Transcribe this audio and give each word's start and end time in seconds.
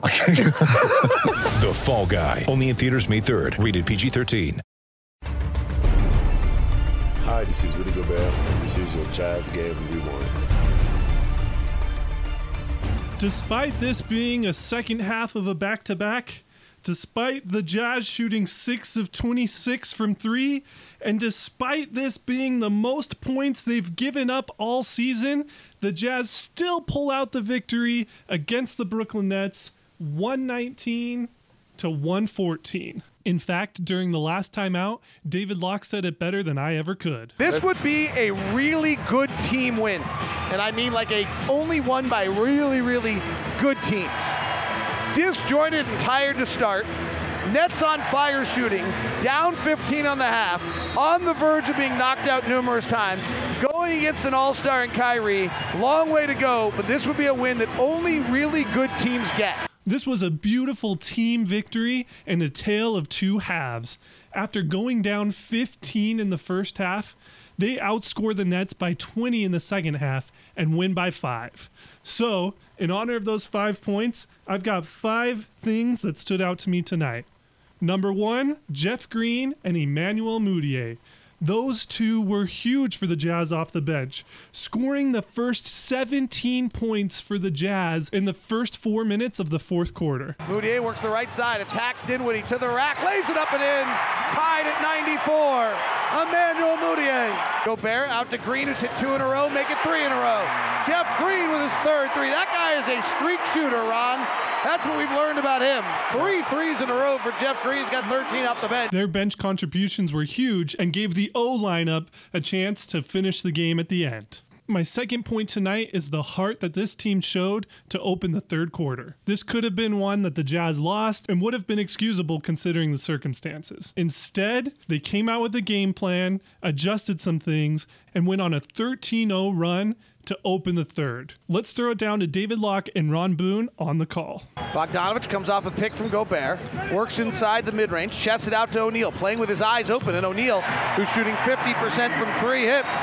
The 0.00 1.72
Fall 1.74 2.06
Guy. 2.06 2.46
Only 2.48 2.70
in 2.70 2.76
theaters 2.76 3.06
May 3.06 3.20
3rd. 3.20 3.62
Rated 3.62 3.84
PG-13. 3.84 4.58
Hi, 7.24 7.44
this 7.44 7.64
is 7.64 7.76
Rudy 7.76 7.90
Gobert, 7.92 8.32
this 8.62 8.78
is 8.78 8.94
your 8.94 9.04
Jazz 9.06 9.46
Game 9.48 9.76
Rewind. 9.90 10.26
Despite 13.18 13.78
this 13.78 14.00
being 14.00 14.46
a 14.46 14.54
second 14.54 15.00
half 15.00 15.36
of 15.36 15.46
a 15.46 15.54
back 15.54 15.84
to 15.84 15.94
back, 15.94 16.44
despite 16.82 17.50
the 17.50 17.62
Jazz 17.62 18.06
shooting 18.06 18.46
6 18.46 18.96
of 18.96 19.12
26 19.12 19.92
from 19.92 20.14
3, 20.14 20.64
and 21.02 21.20
despite 21.20 21.92
this 21.92 22.16
being 22.16 22.60
the 22.60 22.70
most 22.70 23.20
points 23.20 23.62
they've 23.62 23.94
given 23.94 24.30
up 24.30 24.50
all 24.56 24.82
season, 24.82 25.46
the 25.80 25.92
Jazz 25.92 26.30
still 26.30 26.80
pull 26.80 27.10
out 27.10 27.32
the 27.32 27.42
victory 27.42 28.08
against 28.30 28.78
the 28.78 28.86
Brooklyn 28.86 29.28
Nets 29.28 29.72
119 30.00 31.28
to 31.76 31.90
114. 31.90 33.02
In 33.24 33.38
fact, 33.38 33.84
during 33.84 34.12
the 34.12 34.18
last 34.18 34.52
time 34.52 34.74
out, 34.74 35.02
David 35.28 35.58
Locke 35.58 35.84
said 35.84 36.06
it 36.06 36.18
better 36.18 36.42
than 36.42 36.56
I 36.56 36.76
ever 36.76 36.94
could. 36.94 37.34
This 37.36 37.62
would 37.62 37.80
be 37.82 38.06
a 38.08 38.30
really 38.54 38.96
good 39.08 39.30
team 39.44 39.76
win. 39.76 40.02
And 40.50 40.60
I 40.60 40.70
mean 40.70 40.92
like 40.92 41.10
a 41.10 41.26
only 41.48 41.80
won 41.80 42.08
by 42.08 42.24
really, 42.24 42.80
really 42.80 43.20
good 43.60 43.76
teams. 43.84 44.10
Disjointed 45.14 45.86
and 45.86 46.00
tired 46.00 46.38
to 46.38 46.46
start. 46.46 46.86
Nets 47.52 47.82
on 47.82 48.00
fire 48.02 48.44
shooting, 48.44 48.84
down 49.22 49.56
15 49.56 50.06
on 50.06 50.18
the 50.18 50.24
half, 50.24 50.62
on 50.96 51.24
the 51.24 51.32
verge 51.34 51.68
of 51.68 51.76
being 51.76 51.98
knocked 51.98 52.28
out 52.28 52.46
numerous 52.48 52.86
times, 52.86 53.24
going 53.60 53.98
against 53.98 54.24
an 54.24 54.34
all 54.34 54.54
star 54.54 54.84
in 54.84 54.90
Kyrie. 54.90 55.50
Long 55.76 56.10
way 56.10 56.26
to 56.26 56.34
go, 56.34 56.72
but 56.76 56.86
this 56.86 57.06
would 57.06 57.16
be 57.16 57.26
a 57.26 57.34
win 57.34 57.58
that 57.58 57.68
only 57.78 58.20
really 58.20 58.64
good 58.64 58.90
teams 58.98 59.32
get. 59.32 59.69
This 59.90 60.06
was 60.06 60.22
a 60.22 60.30
beautiful 60.30 60.94
team 60.94 61.44
victory 61.44 62.06
and 62.24 62.40
a 62.44 62.48
tale 62.48 62.94
of 62.94 63.08
two 63.08 63.38
halves. 63.38 63.98
After 64.32 64.62
going 64.62 65.02
down 65.02 65.32
15 65.32 66.20
in 66.20 66.30
the 66.30 66.38
first 66.38 66.78
half, 66.78 67.16
they 67.58 67.74
outscore 67.74 68.36
the 68.36 68.44
Nets 68.44 68.72
by 68.72 68.94
20 68.94 69.42
in 69.42 69.50
the 69.50 69.58
second 69.58 69.94
half 69.94 70.30
and 70.56 70.78
win 70.78 70.94
by 70.94 71.10
five. 71.10 71.68
So, 72.04 72.54
in 72.78 72.92
honor 72.92 73.16
of 73.16 73.24
those 73.24 73.46
five 73.46 73.82
points, 73.82 74.28
I've 74.46 74.62
got 74.62 74.86
five 74.86 75.46
things 75.56 76.02
that 76.02 76.16
stood 76.16 76.40
out 76.40 76.60
to 76.60 76.70
me 76.70 76.82
tonight. 76.82 77.24
Number 77.80 78.12
one, 78.12 78.58
Jeff 78.70 79.10
Green 79.10 79.56
and 79.64 79.76
Emmanuel 79.76 80.38
Mudiay. 80.38 80.98
Those 81.42 81.86
two 81.86 82.20
were 82.20 82.44
huge 82.44 82.98
for 82.98 83.06
the 83.06 83.16
Jazz 83.16 83.50
off 83.50 83.72
the 83.72 83.80
bench, 83.80 84.26
scoring 84.52 85.12
the 85.12 85.22
first 85.22 85.66
17 85.66 86.68
points 86.68 87.18
for 87.18 87.38
the 87.38 87.50
Jazz 87.50 88.10
in 88.10 88.26
the 88.26 88.34
first 88.34 88.76
four 88.76 89.06
minutes 89.06 89.38
of 89.40 89.48
the 89.48 89.58
fourth 89.58 89.94
quarter. 89.94 90.36
Mudiay 90.40 90.80
works 90.80 91.00
the 91.00 91.08
right 91.08 91.32
side, 91.32 91.62
attacks 91.62 92.02
Dinwiddie 92.02 92.42
to 92.42 92.58
the 92.58 92.68
rack, 92.68 93.02
lays 93.02 93.26
it 93.30 93.38
up 93.38 93.54
and 93.54 93.62
in, 93.62 93.86
tied 94.36 94.66
at 94.66 94.82
94. 94.82 95.72
Emmanuel 96.28 96.76
Mudiay. 96.76 97.64
Gobert 97.64 98.10
out 98.10 98.28
to 98.30 98.36
Green, 98.36 98.68
who's 98.68 98.78
hit 98.78 98.90
two 98.98 99.14
in 99.14 99.22
a 99.22 99.26
row, 99.26 99.48
make 99.48 99.70
it 99.70 99.78
three 99.82 100.04
in 100.04 100.12
a 100.12 100.20
row. 100.20 100.44
Jeff 100.86 101.08
Green 101.16 101.50
with 101.50 101.62
his 101.62 101.72
third 101.80 102.12
three. 102.12 102.28
That 102.28 102.52
guy 102.52 102.76
is 102.76 102.84
a 102.84 103.00
streak 103.16 103.40
shooter, 103.54 103.80
Ron. 103.88 104.26
That's 104.62 104.84
what 104.84 104.98
we've 104.98 105.10
learned 105.10 105.38
about 105.38 105.62
him. 105.62 105.82
Three 106.12 106.42
threes 106.42 106.82
in 106.82 106.90
a 106.90 106.94
row 106.94 107.16
for 107.18 107.30
Jeff 107.40 107.62
Green. 107.62 107.80
He's 107.80 107.88
got 107.88 108.04
13 108.10 108.44
off 108.44 108.60
the 108.60 108.68
bench. 108.68 108.90
Their 108.90 109.08
bench 109.08 109.38
contributions 109.38 110.12
were 110.12 110.24
huge 110.24 110.76
and 110.78 110.92
gave 110.92 111.14
the 111.14 111.32
O 111.34 111.58
lineup 111.58 112.08
a 112.34 112.40
chance 112.40 112.84
to 112.86 113.02
finish 113.02 113.40
the 113.40 113.52
game 113.52 113.80
at 113.80 113.88
the 113.88 114.04
end. 114.04 114.42
My 114.70 114.84
second 114.84 115.24
point 115.24 115.48
tonight 115.48 115.90
is 115.92 116.10
the 116.10 116.22
heart 116.22 116.60
that 116.60 116.74
this 116.74 116.94
team 116.94 117.20
showed 117.20 117.66
to 117.88 117.98
open 118.00 118.30
the 118.30 118.40
third 118.40 118.70
quarter. 118.70 119.16
This 119.24 119.42
could 119.42 119.64
have 119.64 119.74
been 119.74 119.98
one 119.98 120.22
that 120.22 120.36
the 120.36 120.44
Jazz 120.44 120.78
lost 120.78 121.26
and 121.28 121.40
would 121.40 121.54
have 121.54 121.66
been 121.66 121.80
excusable 121.80 122.38
considering 122.38 122.92
the 122.92 122.98
circumstances. 122.98 123.92
Instead, 123.96 124.72
they 124.86 125.00
came 125.00 125.28
out 125.28 125.42
with 125.42 125.56
a 125.56 125.60
game 125.60 125.92
plan, 125.92 126.40
adjusted 126.62 127.20
some 127.20 127.40
things, 127.40 127.88
and 128.14 128.28
went 128.28 128.42
on 128.42 128.54
a 128.54 128.60
13 128.60 129.30
0 129.30 129.50
run 129.50 129.96
to 130.26 130.38
open 130.44 130.74
the 130.74 130.84
third. 130.84 131.34
Let's 131.48 131.72
throw 131.72 131.90
it 131.90 131.98
down 131.98 132.20
to 132.20 132.26
David 132.26 132.58
Locke 132.58 132.88
and 132.94 133.10
Ron 133.10 133.34
Boone 133.34 133.68
on 133.78 133.98
the 133.98 134.06
call. 134.06 134.44
Bogdanovich 134.56 135.28
comes 135.28 135.48
off 135.48 135.66
a 135.66 135.70
pick 135.70 135.94
from 135.94 136.08
Gobert, 136.08 136.60
works 136.92 137.18
inside 137.18 137.66
the 137.66 137.72
mid 137.72 137.90
range, 137.90 138.16
chests 138.16 138.46
it 138.46 138.52
out 138.52 138.72
to 138.72 138.80
O'Neale, 138.80 139.12
playing 139.12 139.38
with 139.38 139.48
his 139.48 139.62
eyes 139.62 139.90
open. 139.90 140.14
And 140.14 140.24
O'Neale, 140.24 140.60
who's 140.96 141.10
shooting 141.10 141.34
50% 141.36 142.18
from 142.18 142.40
three 142.40 142.62
hits. 142.64 142.94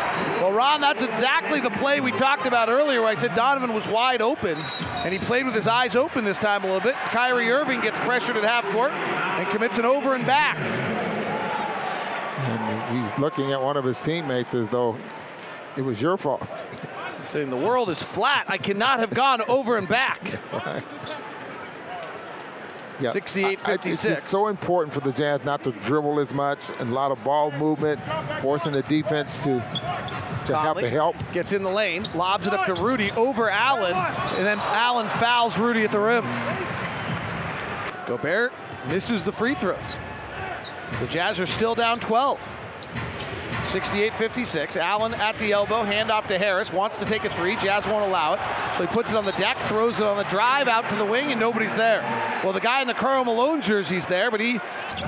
Well, 0.41 0.51
Ron, 0.51 0.81
that's 0.81 1.01
exactly 1.01 1.59
the 1.59 1.71
play 1.71 1.99
we 1.99 2.11
talked 2.11 2.45
about 2.45 2.69
earlier 2.69 3.01
where 3.01 3.09
I 3.09 3.15
said 3.15 3.35
Donovan 3.35 3.73
was 3.73 3.87
wide 3.87 4.21
open, 4.21 4.57
and 4.57 5.11
he 5.11 5.19
played 5.19 5.45
with 5.45 5.55
his 5.55 5.67
eyes 5.67 5.95
open 5.95 6.23
this 6.25 6.37
time 6.37 6.63
a 6.63 6.67
little 6.67 6.81
bit. 6.81 6.95
Kyrie 6.95 7.49
Irving 7.49 7.81
gets 7.81 7.99
pressured 7.99 8.37
at 8.37 8.43
half 8.43 8.63
court 8.71 8.91
and 8.91 9.47
commits 9.49 9.77
an 9.77 9.85
over 9.85 10.15
and 10.15 10.25
back. 10.25 10.57
And 12.37 12.97
he's 12.97 13.17
looking 13.19 13.51
at 13.51 13.61
one 13.61 13.75
of 13.77 13.83
his 13.83 13.99
teammates 14.01 14.53
as 14.53 14.69
though 14.69 14.95
it 15.75 15.81
was 15.81 16.01
your 16.01 16.17
fault. 16.17 16.47
Saying 17.29 17.49
the 17.49 17.57
world 17.57 17.89
is 17.89 18.01
flat. 18.01 18.45
I 18.47 18.57
cannot 18.57 18.99
have 18.99 19.11
gone 19.13 19.41
over 19.47 19.77
and 19.77 19.87
back. 19.87 20.39
Yeah, 22.99 23.11
68 23.11 23.59
I- 23.63 23.71
I- 23.73 23.73
It's 23.83 24.01
just 24.01 24.23
so 24.23 24.47
important 24.47 24.91
for 24.91 25.01
the 25.01 25.11
Jazz 25.11 25.43
not 25.43 25.63
to 25.65 25.71
dribble 25.71 26.19
as 26.19 26.33
much 26.33 26.65
and 26.79 26.89
a 26.89 26.93
lot 26.95 27.11
of 27.11 27.23
ball 27.23 27.51
movement, 27.51 27.99
forcing 28.41 28.71
the 28.71 28.81
defense 28.81 29.37
to 29.43 29.59
to 29.59 30.55
have 30.57 30.63
Conley 30.73 30.81
to 30.81 30.89
help. 30.89 31.15
Gets 31.31 31.51
in 31.51 31.61
the 31.61 31.69
lane, 31.69 32.07
lobs 32.15 32.47
it 32.47 32.53
up 32.53 32.65
to 32.65 32.73
Rudy 32.73 33.11
over 33.11 33.51
Allen, 33.51 33.93
and 33.93 34.43
then 34.47 34.57
Allen 34.59 35.09
fouls 35.19 35.59
Rudy 35.59 35.83
at 35.83 35.91
the 35.91 35.99
rim. 35.99 36.23
Gobert 38.07 38.51
misses 38.87 39.21
the 39.21 39.31
free 39.31 39.53
throws. 39.53 39.77
The 40.99 41.05
Jazz 41.05 41.39
are 41.39 41.45
still 41.45 41.75
down 41.75 41.99
12. 41.99 42.39
68-56. 43.67 44.77
Allen 44.77 45.13
at 45.13 45.37
the 45.39 45.51
elbow, 45.51 45.83
handoff 45.83 46.27
to 46.27 46.37
Harris, 46.37 46.71
wants 46.71 46.97
to 46.99 47.05
take 47.05 47.25
a 47.25 47.29
three. 47.35 47.55
Jazz 47.57 47.85
won't 47.85 48.05
allow 48.05 48.33
it. 48.33 48.39
So 48.75 48.85
he 48.85 48.87
puts 48.87 49.09
it 49.11 49.15
on 49.15 49.25
the 49.25 49.31
deck, 49.33 49.57
throws 49.67 49.99
it 49.99 50.05
on 50.05 50.17
the 50.17 50.23
drive 50.23 50.67
out 50.67 50.89
to 50.89 50.95
the 50.95 51.05
wing, 51.05 51.31
and 51.31 51.39
nobody's 51.39 51.75
there. 51.75 52.01
Well, 52.43 52.53
the 52.53 52.59
guy 52.59 52.81
in 52.81 52.87
the 52.87 52.93
Karl 52.93 53.25
Malone 53.25 53.61
jersey's 53.61 54.05
there, 54.05 54.31
but 54.31 54.39
he 54.39 54.59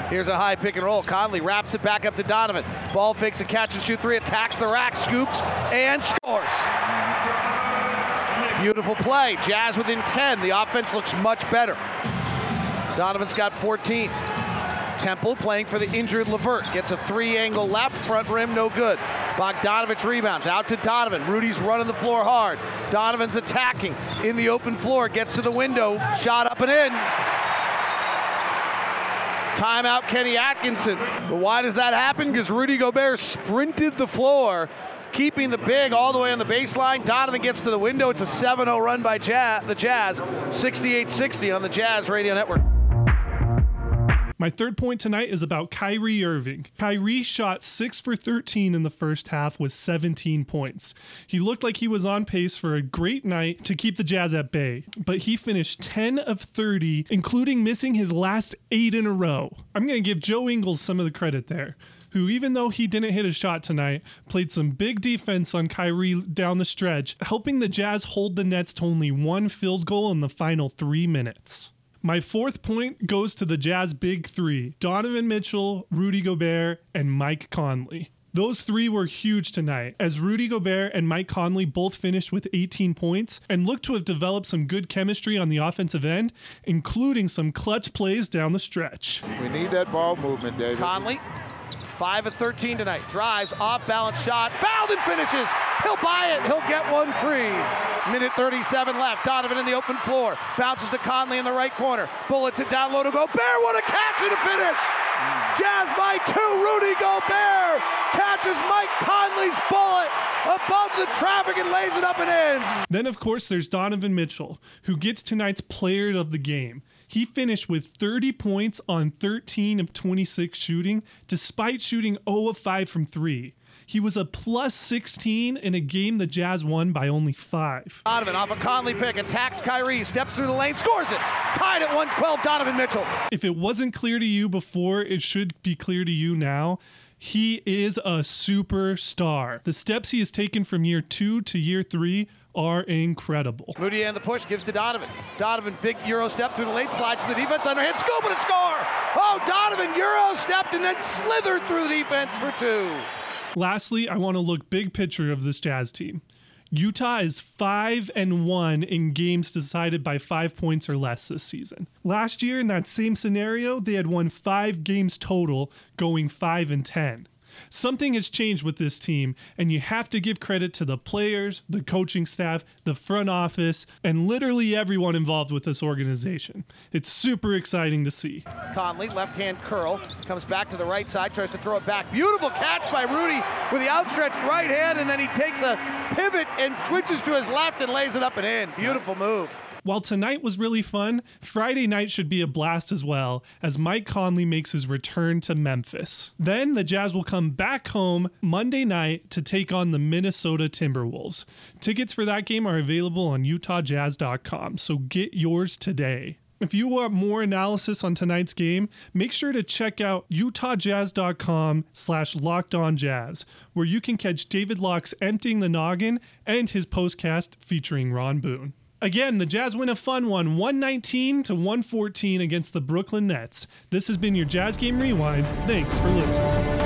here's 0.09 0.27
a 0.27 0.35
high 0.35 0.55
pick 0.55 0.75
and 0.75 0.83
roll. 0.85 1.03
Conley 1.03 1.41
wraps 1.41 1.73
it 1.73 1.81
back 1.81 2.05
up 2.05 2.15
to 2.15 2.23
Donovan. 2.23 2.65
Ball 2.93 3.13
fakes 3.13 3.41
a 3.41 3.45
catch 3.45 3.75
and 3.75 3.83
shoot 3.83 3.99
three, 3.99 4.17
attacks 4.17 4.57
the 4.57 4.67
rack, 4.67 4.95
scoops, 4.95 5.41
and 5.71 6.03
scores. 6.03 6.49
Beautiful 8.61 8.95
play. 8.95 9.37
Jazz 9.47 9.77
within 9.77 10.01
10. 10.01 10.41
The 10.41 10.49
offense 10.49 10.93
looks 10.93 11.13
much 11.13 11.49
better. 11.49 11.77
Donovan's 12.97 13.33
got 13.33 13.53
14. 13.53 14.11
Temple 14.99 15.35
playing 15.35 15.65
for 15.65 15.79
the 15.79 15.89
injured 15.91 16.27
Levert. 16.27 16.71
Gets 16.73 16.91
a 16.91 16.97
three 16.97 17.37
angle 17.37 17.67
left, 17.67 17.95
front 18.05 18.27
rim, 18.29 18.53
no 18.53 18.69
good. 18.69 18.97
Bogdanovich 19.37 20.03
rebounds 20.03 20.47
out 20.47 20.67
to 20.67 20.75
Donovan. 20.77 21.25
Rudy's 21.27 21.59
running 21.59 21.87
the 21.87 21.93
floor 21.93 22.23
hard. 22.23 22.59
Donovan's 22.91 23.35
attacking 23.35 23.95
in 24.23 24.35
the 24.35 24.49
open 24.49 24.75
floor, 24.75 25.07
gets 25.07 25.33
to 25.33 25.41
the 25.41 25.51
window, 25.51 25.97
shot 26.19 26.45
up 26.47 26.59
and 26.59 26.69
in. 26.69 26.91
Timeout, 29.55 30.03
Kenny 30.03 30.37
Atkinson. 30.37 30.97
But 30.97 31.37
why 31.37 31.61
does 31.61 31.75
that 31.75 31.93
happen? 31.93 32.31
Because 32.31 32.49
Rudy 32.49 32.77
Gobert 32.77 33.19
sprinted 33.19 33.97
the 33.97 34.07
floor, 34.07 34.69
keeping 35.11 35.49
the 35.49 35.57
big 35.57 35.91
all 35.91 36.13
the 36.13 36.19
way 36.19 36.31
on 36.31 36.39
the 36.39 36.45
baseline. 36.45 37.03
Donovan 37.03 37.41
gets 37.41 37.61
to 37.61 37.69
the 37.69 37.79
window. 37.79 38.09
It's 38.09 38.21
a 38.21 38.25
7 38.25 38.65
0 38.65 38.79
run 38.79 39.01
by 39.01 39.17
Jazz, 39.17 39.65
the 39.65 39.75
Jazz, 39.75 40.21
68 40.49 41.09
60 41.09 41.51
on 41.51 41.61
the 41.61 41.69
Jazz 41.69 42.09
Radio 42.09 42.33
Network. 42.33 42.61
My 44.41 44.49
third 44.49 44.77
point 44.77 45.01
tonight 45.01 45.27
is 45.27 45.43
about 45.43 45.69
Kyrie 45.69 46.23
Irving. 46.23 46.67
Kyrie 46.77 47.23
shot 47.23 47.61
6 47.61 47.99
for 47.99 48.15
13 48.15 48.73
in 48.73 48.83
the 48.83 48.89
first 48.89 49.27
half 49.27 49.59
with 49.59 49.73
17 49.73 50.45
points. 50.45 50.93
He 51.27 51.41
looked 51.41 51.61
like 51.61 51.75
he 51.77 51.89
was 51.89 52.05
on 52.05 52.23
pace 52.23 52.55
for 52.55 52.73
a 52.73 52.81
great 52.81 53.25
night 53.25 53.65
to 53.65 53.75
keep 53.75 53.97
the 53.97 54.03
Jazz 54.05 54.33
at 54.33 54.49
bay, 54.49 54.85
but 54.97 55.17
he 55.17 55.35
finished 55.35 55.81
10 55.81 56.19
of 56.19 56.39
30, 56.39 57.07
including 57.09 57.65
missing 57.65 57.95
his 57.95 58.13
last 58.13 58.55
8 58.71 58.95
in 58.95 59.05
a 59.05 59.11
row. 59.11 59.57
I'm 59.75 59.85
going 59.85 60.01
to 60.01 60.09
give 60.09 60.21
Joe 60.21 60.47
Ingles 60.47 60.79
some 60.79 60.99
of 61.01 61.05
the 61.05 61.11
credit 61.11 61.47
there. 61.47 61.75
Who, 62.11 62.29
even 62.29 62.53
though 62.53 62.69
he 62.69 62.87
didn't 62.87 63.11
hit 63.11 63.25
a 63.25 63.33
shot 63.33 63.61
tonight, 63.61 64.03
played 64.29 64.53
some 64.53 64.69
big 64.69 65.01
defense 65.01 65.53
on 65.53 65.67
Kyrie 65.67 66.21
down 66.21 66.59
the 66.59 66.65
stretch, 66.65 67.17
helping 67.23 67.59
the 67.59 67.67
Jazz 67.67 68.05
hold 68.05 68.37
the 68.37 68.45
Nets 68.45 68.71
to 68.75 68.85
only 68.85 69.11
one 69.11 69.49
field 69.49 69.85
goal 69.85 70.13
in 70.13 70.21
the 70.21 70.29
final 70.29 70.69
three 70.69 71.07
minutes. 71.07 71.73
My 72.01 72.21
fourth 72.21 72.61
point 72.61 73.07
goes 73.07 73.35
to 73.35 73.45
the 73.45 73.57
Jazz 73.57 73.93
big 73.93 74.25
three 74.25 74.75
Donovan 74.79 75.27
Mitchell, 75.27 75.85
Rudy 75.91 76.21
Gobert, 76.21 76.81
and 76.93 77.11
Mike 77.11 77.49
Conley. 77.49 78.11
Those 78.33 78.61
three 78.61 78.87
were 78.87 79.05
huge 79.05 79.51
tonight, 79.51 79.95
as 79.99 80.19
Rudy 80.19 80.47
Gobert 80.47 80.93
and 80.93 81.09
Mike 81.09 81.27
Conley 81.27 81.65
both 81.65 81.95
finished 81.95 82.31
with 82.31 82.47
18 82.53 82.93
points 82.93 83.41
and 83.49 83.65
looked 83.65 83.83
to 83.85 83.95
have 83.95 84.05
developed 84.05 84.47
some 84.47 84.65
good 84.65 84.87
chemistry 84.87 85.37
on 85.37 85.49
the 85.49 85.57
offensive 85.57 86.05
end, 86.05 86.31
including 86.63 87.27
some 87.27 87.51
clutch 87.51 87.91
plays 87.91 88.29
down 88.29 88.53
the 88.53 88.59
stretch. 88.59 89.23
We 89.41 89.49
need 89.49 89.71
that 89.71 89.91
ball 89.91 90.15
movement, 90.15 90.57
David. 90.57 90.77
Conley, 90.77 91.19
5 91.97 92.27
of 92.27 92.33
13 92.35 92.77
tonight. 92.77 93.01
Drives, 93.09 93.51
off 93.53 93.85
balance 93.87 94.21
shot, 94.21 94.53
fouled 94.53 94.91
and 94.91 95.01
finishes. 95.01 95.49
He'll 95.83 96.01
buy 96.03 96.35
it. 96.35 96.43
He'll 96.45 96.65
get 96.67 96.91
one 96.91 97.11
free. 97.23 97.51
Minute 98.11 98.31
37 98.35 98.97
left. 98.97 99.25
Donovan 99.25 99.57
in 99.57 99.65
the 99.65 99.73
open 99.73 99.97
floor. 99.97 100.37
Bounces 100.57 100.89
to 100.89 100.97
Conley 100.97 101.37
in 101.37 101.45
the 101.45 101.51
right 101.51 101.73
corner. 101.75 102.09
Bullets 102.27 102.59
it 102.59 102.69
down 102.69 102.91
low 102.91 103.03
to 103.03 103.11
Gobert. 103.11 103.35
What 103.35 103.77
a 103.77 103.81
catch 103.81 104.21
and 104.21 104.33
a 104.33 104.37
finish. 104.37 104.79
Jazz 105.57 105.89
by 105.97 106.17
two. 106.25 106.51
Rudy 106.63 106.95
Gobert 106.99 107.81
catches 108.11 108.57
Mike 108.67 108.89
Conley's 108.99 109.55
bullet 109.69 110.09
above 110.45 110.91
the 110.97 111.05
traffic 111.17 111.57
and 111.57 111.69
lays 111.71 111.95
it 111.95 112.03
up 112.03 112.19
and 112.19 112.29
in. 112.29 112.85
Then, 112.89 113.05
of 113.05 113.19
course, 113.19 113.47
there's 113.47 113.67
Donovan 113.67 114.15
Mitchell, 114.15 114.61
who 114.83 114.97
gets 114.97 115.21
tonight's 115.21 115.61
player 115.61 116.17
of 116.17 116.31
the 116.31 116.37
game. 116.37 116.81
He 117.07 117.25
finished 117.25 117.67
with 117.67 117.87
30 117.99 118.31
points 118.33 118.79
on 118.87 119.11
13 119.11 119.79
of 119.79 119.93
26 119.93 120.57
shooting, 120.57 121.03
despite 121.27 121.81
shooting 121.81 122.17
0 122.27 122.49
of 122.49 122.57
5 122.57 122.89
from 122.89 123.05
3. 123.05 123.53
He 123.89 123.99
was 123.99 124.15
a 124.15 124.23
plus 124.23 124.75
16 124.75 125.57
in 125.57 125.73
a 125.73 125.79
game 125.79 126.19
the 126.19 126.27
Jazz 126.27 126.63
won 126.63 126.91
by 126.91 127.07
only 127.07 127.33
5. 127.33 128.03
Donovan 128.05 128.35
off 128.35 128.51
a 128.51 128.55
Conley 128.55 128.93
pick, 128.93 129.17
attacks 129.17 129.61
Kyrie, 129.61 130.03
steps 130.03 130.31
through 130.33 130.45
the 130.45 130.53
lane, 130.53 130.75
scores 130.75 131.09
it. 131.09 131.17
Tied 131.55 131.81
at 131.81 131.87
112, 131.95 132.43
Donovan 132.43 132.77
Mitchell. 132.77 133.03
If 133.31 133.43
it 133.43 133.55
wasn't 133.55 133.95
clear 133.95 134.19
to 134.19 134.25
you 134.27 134.47
before, 134.47 135.01
it 135.01 135.23
should 135.23 135.59
be 135.63 135.75
clear 135.75 136.05
to 136.05 136.11
you 136.11 136.35
now. 136.35 136.77
He 137.17 137.63
is 137.65 137.97
a 138.05 138.19
superstar. 138.19 139.63
The 139.63 139.73
steps 139.73 140.11
he 140.11 140.19
has 140.19 140.29
taken 140.29 140.63
from 140.63 140.85
year 140.85 141.01
two 141.01 141.41
to 141.41 141.57
year 141.57 141.81
three 141.81 142.29
are 142.53 142.81
incredible. 142.81 143.73
Moody 143.79 144.03
and 144.03 144.15
the 144.15 144.21
push 144.21 144.45
gives 144.45 144.63
to 144.65 144.71
Donovan. 144.71 145.09
Donovan, 145.39 145.75
big 145.81 145.97
Euro 146.05 146.27
step 146.27 146.55
through 146.55 146.65
the 146.65 146.71
lane, 146.71 146.91
slides 146.91 147.23
to 147.23 147.27
the 147.27 147.33
defense, 147.33 147.65
underhand, 147.65 147.97
scoop 147.97 148.23
and 148.23 148.33
a 148.33 148.39
score. 148.39 148.77
Oh, 149.15 149.41
Donovan 149.47 149.95
Euro 149.95 150.35
stepped 150.35 150.75
and 150.75 150.83
then 150.83 150.99
slithered 150.99 151.63
through 151.63 151.87
the 151.87 152.03
defense 152.03 152.37
for 152.37 152.53
two. 152.59 152.95
Lastly, 153.55 154.07
I 154.07 154.17
want 154.17 154.35
to 154.35 154.41
look 154.41 154.69
big 154.69 154.93
picture 154.93 155.31
of 155.31 155.43
this 155.43 155.59
Jazz 155.59 155.91
team. 155.91 156.21
Utah 156.71 157.19
is 157.19 157.41
5 157.41 158.11
and 158.15 158.45
1 158.45 158.83
in 158.83 159.11
games 159.11 159.51
decided 159.51 160.03
by 160.03 160.19
5 160.19 160.55
points 160.55 160.87
or 160.87 160.97
less 160.97 161.27
this 161.27 161.41
season. 161.41 161.87
Last 162.03 162.43
year 162.43 162.59
in 162.59 162.67
that 162.67 162.85
same 162.85 163.15
scenario, 163.15 163.79
they 163.79 163.93
had 163.93 164.05
won 164.05 164.29
5 164.29 164.83
games 164.83 165.17
total, 165.17 165.71
going 165.97 166.29
5 166.29 166.69
and 166.69 166.85
10. 166.85 167.27
Something 167.69 168.13
has 168.13 168.29
changed 168.29 168.63
with 168.63 168.77
this 168.77 168.99
team, 168.99 169.35
and 169.57 169.71
you 169.71 169.79
have 169.79 170.09
to 170.11 170.19
give 170.19 170.39
credit 170.39 170.73
to 170.75 170.85
the 170.85 170.97
players, 170.97 171.61
the 171.69 171.81
coaching 171.81 172.25
staff, 172.25 172.63
the 172.83 172.93
front 172.93 173.29
office, 173.29 173.85
and 174.03 174.27
literally 174.27 174.75
everyone 174.75 175.15
involved 175.15 175.51
with 175.51 175.63
this 175.63 175.83
organization. 175.83 176.63
It's 176.91 177.09
super 177.09 177.53
exciting 177.53 178.03
to 178.05 178.11
see. 178.11 178.43
Conley, 178.73 179.09
left 179.09 179.35
hand 179.35 179.59
curl, 179.59 179.99
comes 180.25 180.45
back 180.45 180.69
to 180.69 180.77
the 180.77 180.85
right 180.85 181.09
side, 181.09 181.33
tries 181.33 181.51
to 181.51 181.57
throw 181.57 181.77
it 181.77 181.85
back. 181.85 182.11
Beautiful 182.11 182.49
catch 182.49 182.91
by 182.91 183.03
Rudy 183.03 183.41
with 183.71 183.81
the 183.81 183.89
outstretched 183.89 184.41
right 184.43 184.69
hand, 184.69 184.99
and 184.99 185.09
then 185.09 185.19
he 185.19 185.27
takes 185.27 185.61
a 185.61 185.77
pivot 186.15 186.47
and 186.57 186.75
switches 186.87 187.21
to 187.23 187.35
his 187.35 187.47
left 187.47 187.81
and 187.81 187.91
lays 187.91 188.15
it 188.15 188.23
up 188.23 188.37
and 188.37 188.45
in. 188.45 188.69
Beautiful 188.77 189.15
move. 189.15 189.49
While 189.89 190.01
tonight 190.01 190.43
was 190.43 190.59
really 190.59 190.83
fun, 190.83 191.23
Friday 191.41 191.87
night 191.87 192.11
should 192.11 192.29
be 192.29 192.41
a 192.41 192.45
blast 192.45 192.91
as 192.91 193.03
well, 193.03 193.43
as 193.59 193.79
Mike 193.79 194.05
Conley 194.05 194.45
makes 194.45 194.73
his 194.73 194.85
return 194.85 195.41
to 195.41 195.55
Memphis. 195.55 196.29
Then 196.37 196.75
the 196.75 196.83
Jazz 196.83 197.15
will 197.15 197.23
come 197.23 197.49
back 197.49 197.87
home 197.87 198.29
Monday 198.39 198.85
night 198.85 199.31
to 199.31 199.41
take 199.41 199.73
on 199.73 199.89
the 199.89 199.97
Minnesota 199.97 200.65
Timberwolves. 200.65 201.43
Tickets 201.79 202.13
for 202.13 202.23
that 202.23 202.45
game 202.45 202.67
are 202.67 202.77
available 202.77 203.29
on 203.29 203.45
utahjazz.com, 203.45 204.77
so 204.77 204.99
get 204.99 205.33
yours 205.33 205.75
today. 205.75 206.37
If 206.59 206.71
you 206.75 206.87
want 206.87 207.13
more 207.13 207.41
analysis 207.41 208.03
on 208.03 208.13
tonight's 208.13 208.53
game, 208.53 208.89
make 209.11 209.31
sure 209.31 209.51
to 209.51 209.63
check 209.63 209.99
out 209.99 210.29
utahjazz.com 210.29 211.85
slash 211.93 212.35
lockedonjazz, 212.35 213.43
where 213.73 213.87
you 213.87 214.01
can 214.01 214.17
catch 214.17 214.45
David 214.49 214.77
Locke's 214.77 215.15
Emptying 215.19 215.61
the 215.61 215.67
Noggin 215.67 216.19
and 216.45 216.69
his 216.69 216.85
postcast 216.85 217.55
featuring 217.57 218.13
Ron 218.13 218.37
Boone. 218.37 218.73
Again, 219.01 219.37
the 219.37 219.45
Jazz 219.45 219.77
win 219.77 219.87
a 219.87 219.95
fun 219.95 220.27
one, 220.27 220.57
119 220.57 221.43
to 221.43 221.55
114 221.55 222.41
against 222.41 222.73
the 222.73 222.81
Brooklyn 222.81 223.27
Nets. 223.27 223.65
This 223.91 224.07
has 224.07 224.17
been 224.17 224.35
your 224.35 224.45
Jazz 224.45 224.75
Game 224.75 224.99
Rewind. 224.99 225.47
Thanks 225.65 225.97
for 225.97 226.09
listening. 226.09 226.78